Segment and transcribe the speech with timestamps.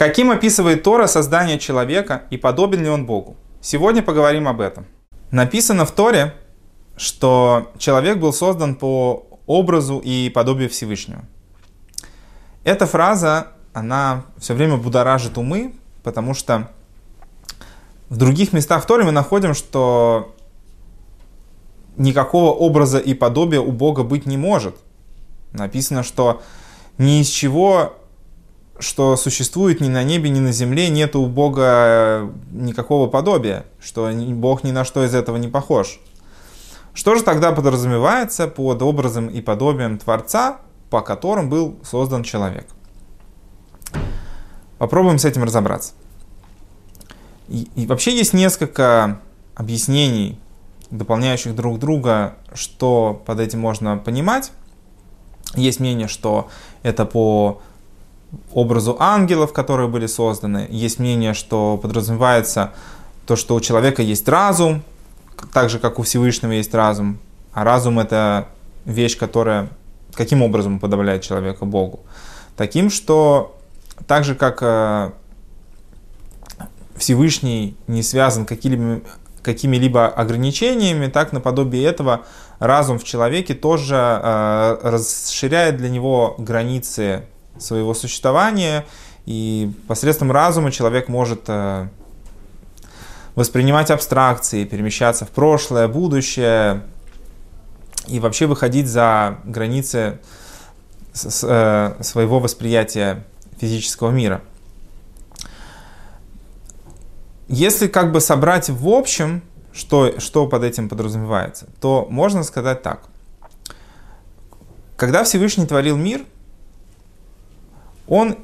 [0.00, 3.36] Каким описывает Тора создание человека и подобен ли он Богу?
[3.60, 4.86] Сегодня поговорим об этом.
[5.30, 6.34] Написано в Торе,
[6.96, 11.26] что человек был создан по образу и подобию Всевышнего.
[12.64, 16.70] Эта фраза, она все время будоражит умы, потому что
[18.08, 20.34] в других местах в Торе мы находим, что
[21.98, 24.76] никакого образа и подобия у Бога быть не может.
[25.52, 26.40] Написано, что
[26.96, 27.99] ни из чего
[28.80, 34.10] что существует ни на небе, ни на земле, нет у Бога э, никакого подобия, что
[34.10, 36.00] Бог ни на что из этого не похож.
[36.92, 40.58] Что же тогда подразумевается под образом и подобием Творца,
[40.90, 42.66] по которым был создан человек?
[44.78, 45.92] Попробуем с этим разобраться.
[47.48, 49.20] И, и вообще есть несколько
[49.54, 50.40] объяснений,
[50.90, 54.52] дополняющих друг друга, что под этим можно понимать.
[55.54, 56.48] Есть мнение, что
[56.82, 57.60] это по
[58.52, 60.66] образу ангелов, которые были созданы.
[60.70, 62.72] Есть мнение, что подразумевается
[63.26, 64.82] то, что у человека есть разум,
[65.52, 67.18] так же, как у Всевышнего есть разум.
[67.52, 68.48] А разум— это
[68.84, 69.68] вещь, которая
[70.14, 72.00] каким образом уподобляет человека Богу?
[72.56, 73.56] Таким, что
[74.06, 75.10] так же, как э,
[76.96, 79.02] Всевышний не связан какими-либо
[79.42, 82.26] какими-либо ограничениями, так наподобие этого
[82.58, 87.24] разум в человеке тоже э, расширяет для него границы
[87.60, 88.84] своего существования,
[89.26, 91.88] и посредством разума человек может э,
[93.34, 96.82] воспринимать абстракции, перемещаться в прошлое, будущее
[98.06, 100.18] и вообще выходить за границы
[101.22, 103.24] э, своего восприятия
[103.60, 104.40] физического мира.
[107.48, 113.02] Если как бы собрать в общем, что, что под этим подразумевается, то можно сказать так.
[114.96, 116.24] Когда Всевышний творил мир–
[118.10, 118.36] он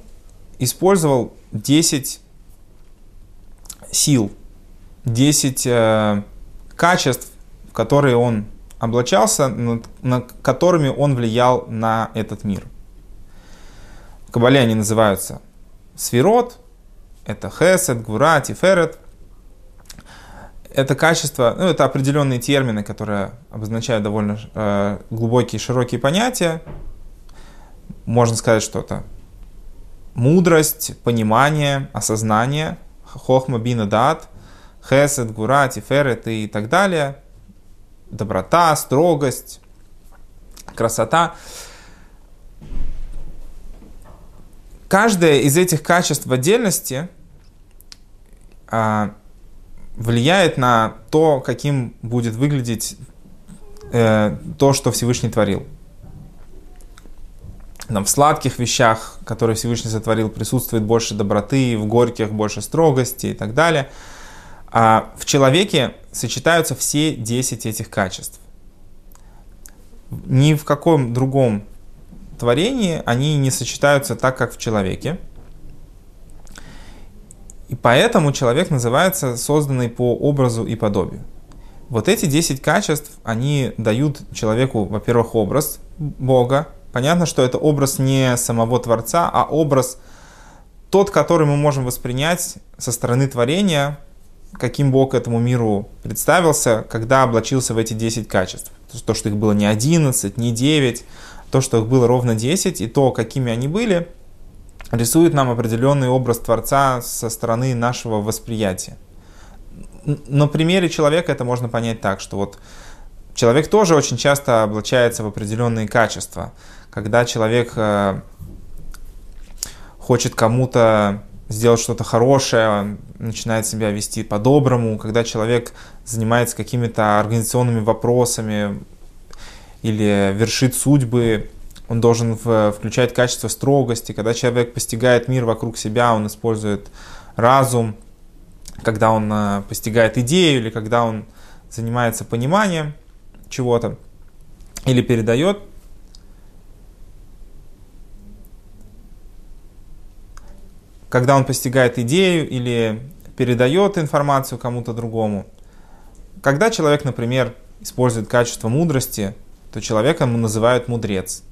[0.59, 2.21] использовал 10
[3.91, 4.33] сил,
[5.05, 6.23] 10 э,
[6.75, 7.33] качеств,
[7.69, 8.47] в которые он
[8.79, 12.65] облачался, над, над которыми он влиял на этот мир.
[14.29, 15.43] В Кабале они называются
[15.97, 16.59] сферот,
[17.25, 18.99] это хесед, гура, тиферет.
[20.73, 26.63] Это качество, ну, это определенные термины, которые обозначают довольно э, глубокие, широкие понятия.
[28.05, 29.03] Можно сказать, что это
[30.17, 34.29] мудрость, понимание, осознание, хохма бина дат,
[34.83, 37.19] хесед, гура, тиферет и так далее,
[38.11, 39.61] доброта, строгость,
[40.75, 41.35] красота.
[44.89, 47.09] Каждое из этих качеств в отдельности
[48.69, 49.15] а,
[49.97, 52.97] влияет на то, каким будет выглядеть
[53.93, 55.67] э, то, что Всевышний творил
[57.89, 63.35] там, в сладких вещах, которые Всевышний сотворил, присутствует больше доброты, в горьких больше строгости и
[63.35, 63.91] так далее.
[64.69, 68.41] А в человеке сочетаются все 10 этих качеств.
[70.11, 71.65] Ни в каком другом
[72.39, 75.19] творении они не сочетаются так, как в человеке.
[77.69, 81.25] И поэтому человек называется созданный по образу и подобию.
[81.89, 88.39] Вот эти 10 качеств, они дают человеку, во-первых, образ Бога, Понятно, что это образ не
[88.39, 89.99] самого Творца, а образ
[90.89, 93.99] тот, который мы можем воспринять со стороны творения,
[94.55, 98.73] каким Бог этому миру представился, когда облачился в эти 10 качеств.
[99.05, 101.05] То, что их было не 11, не 9,
[101.51, 104.09] то, что их было ровно 10, и то, какими они были,
[104.91, 108.97] рисует нам определенный образ Творца со стороны нашего восприятия.
[110.07, 112.59] На примере человека это можно понять так, что вот
[113.37, 116.53] человек тоже очень часто облачается в определенные качества–
[116.97, 118.23] когда человек э,
[119.99, 125.75] хочет кому-то сделать что-то хорошее, начинает себя вести по-доброму, когда человек
[126.07, 128.83] занимается какими-то организационными вопросами
[129.83, 131.51] или вершит судьбы,
[131.87, 134.13] он должен включать качество строгости.
[134.13, 136.89] Когда человек постигает мир вокруг себя, он использует
[137.37, 137.95] разум.
[138.83, 141.27] Когда он э, постигает идею или когда он
[141.69, 142.95] занимается пониманием
[143.49, 143.97] чего-то
[144.85, 145.59] или передает
[151.09, 153.01] когда он постигает идею или
[153.37, 155.47] передает информацию кому-то другому.
[156.43, 159.35] Когда человек, например, использует качество мудрости,
[159.73, 161.43] то человека ему называют мудрец.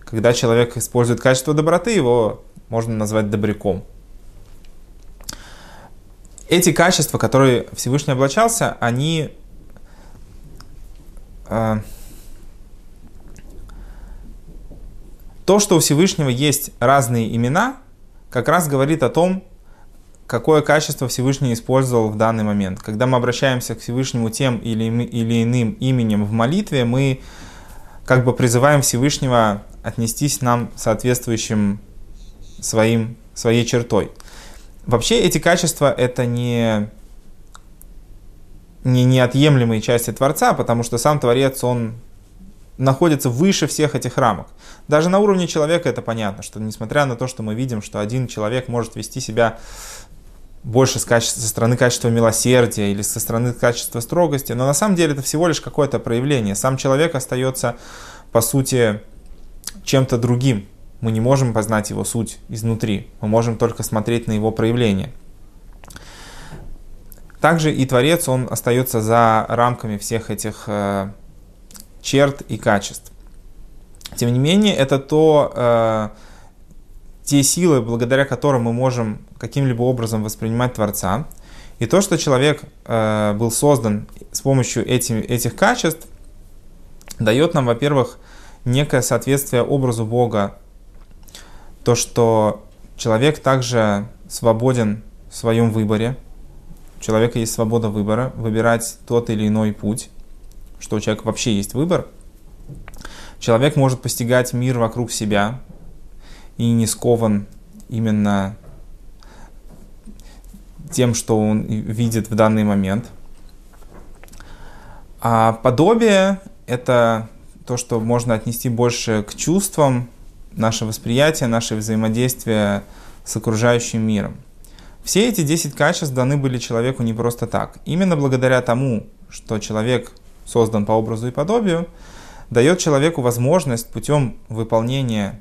[0.00, 3.84] Когда человек использует качество доброты, его можно назвать добряком.
[6.48, 9.30] Эти качества, которые Всевышний облачался, они
[15.44, 17.76] то, что у Всевышнего есть разные имена–
[18.30, 19.42] как раз говорит о том,
[20.26, 22.80] какое качество Всевышний использовал в данный момент.
[22.80, 27.20] Когда мы обращаемся к Всевышнему тем или, или иным именем в молитве, мы
[28.06, 31.80] как бы призываем Всевышнего отнестись нам соответствующим
[32.60, 34.12] своим, своей чертой.
[34.86, 36.88] Вообще эти качества это не,
[38.84, 41.94] не неотъемлемые части Творца, потому что сам Творец, он
[42.78, 44.48] находится выше всех этих рамок.
[44.88, 48.26] Даже на уровне человека это понятно, что несмотря на то, что мы видим, что один
[48.26, 49.58] человек может вести себя
[50.62, 54.94] больше с качества, со стороны качества милосердия или со стороны качества строгости, но на самом
[54.94, 56.54] деле это всего лишь какое-то проявление.
[56.54, 57.76] Сам человек остается,
[58.32, 59.00] по сути,
[59.84, 60.66] чем-то другим.
[61.00, 65.12] Мы не можем познать его суть изнутри, мы можем только смотреть на его проявление.
[67.40, 71.10] Также и Творец, он остается за рамками всех этих э,
[72.02, 73.12] черт и качеств.
[74.16, 76.08] Тем не менее, это то, э,
[77.24, 81.26] те силы, благодаря которым мы можем каким-либо образом воспринимать Творца.
[81.78, 86.06] И то, что человек э, был создан с помощью этих, этих качеств,
[87.18, 88.18] дает нам, во-первых,
[88.64, 90.58] некое соответствие образу Бога.
[91.84, 92.66] То, что
[92.96, 96.16] человек также свободен в своем выборе.
[97.00, 100.10] У человека есть свобода выбора, выбирать тот или иной путь
[100.80, 102.08] что у человека вообще есть выбор,
[103.38, 105.60] человек может постигать мир вокруг себя
[106.56, 107.46] и не скован
[107.88, 108.56] именно
[110.90, 113.06] тем, что он видит в данный момент.
[115.20, 117.28] А подобие— это
[117.66, 120.08] то, что можно отнести больше к чувствам,
[120.52, 122.82] наше восприятие, наше взаимодействие
[123.24, 124.36] с окружающим миром.
[125.02, 127.78] Все эти 10 качеств даны были человеку не просто так.
[127.84, 130.12] Именно благодаря тому, что человек
[130.44, 131.88] создан по образу и подобию,
[132.50, 135.40] дает человеку возможность путем выполнения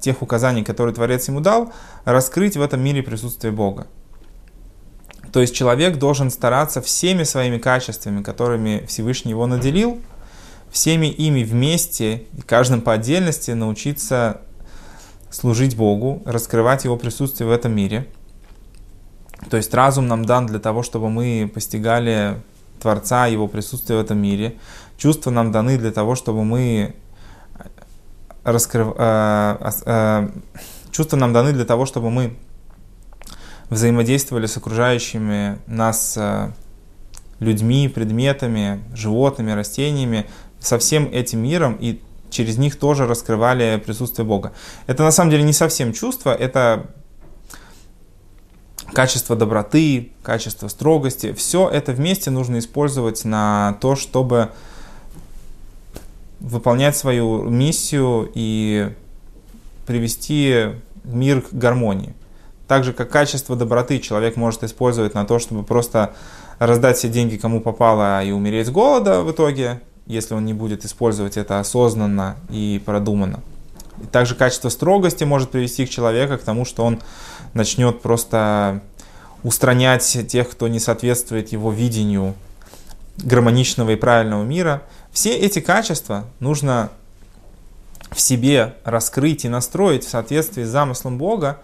[0.00, 1.72] тех указаний, которые Творец ему дал,
[2.04, 3.86] раскрыть в этом мире присутствие Бога.
[5.32, 10.00] То есть человек должен стараться всеми своими качествами, которыми Всевышний его наделил,
[10.70, 14.42] всеми ими вместе и каждым по отдельности научиться
[15.30, 18.06] служить Богу, раскрывать Его присутствие в этом мире.
[19.50, 22.40] То есть разум нам дан для того, чтобы мы постигали
[22.80, 24.56] Творца, Его присутствия в этом мире.
[24.96, 26.94] Чувства нам даны для того, чтобы мы
[28.44, 28.94] раскрыв...
[28.98, 30.28] э, э,
[30.90, 32.36] чувства нам даны для того, чтобы мы
[33.70, 36.50] взаимодействовали с окружающими нас э,
[37.40, 40.26] людьми, предметами, животными, растениями,
[40.60, 42.00] со всем этим миром и
[42.30, 44.52] через них тоже раскрывали присутствие Бога.
[44.86, 46.86] Это на самом деле не совсем чувство, это
[48.92, 54.50] качество доброты, качество строгости, все это вместе нужно использовать на то, чтобы
[56.40, 58.92] выполнять свою миссию и
[59.86, 60.70] привести
[61.04, 62.14] мир к гармонии.
[62.68, 66.14] Так же, как качество доброты человек может использовать на то, чтобы просто
[66.58, 70.84] раздать все деньги, кому попало, и умереть с голода в итоге, если он не будет
[70.84, 73.40] использовать это осознанно и продуманно.
[74.00, 77.00] И также качество строгости может привести к человеку к тому, что он
[77.54, 78.82] начнет просто
[79.42, 82.34] устранять тех, кто не соответствует его видению
[83.18, 84.82] гармоничного и правильного мира.
[85.12, 86.90] Все эти качества нужно
[88.10, 91.58] в себе раскрыть и настроить в соответствии с замыслом Бога,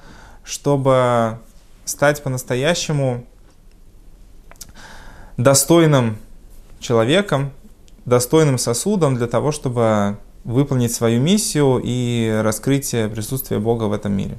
[0.45, 1.39] чтобы
[1.85, 3.25] стать по-настоящему
[5.37, 6.19] достойным
[6.81, 7.53] человеком,
[8.05, 14.39] достойным сосудом для того, чтобы выполнить свою миссию и раскрыть присутствие Бога в этом мире.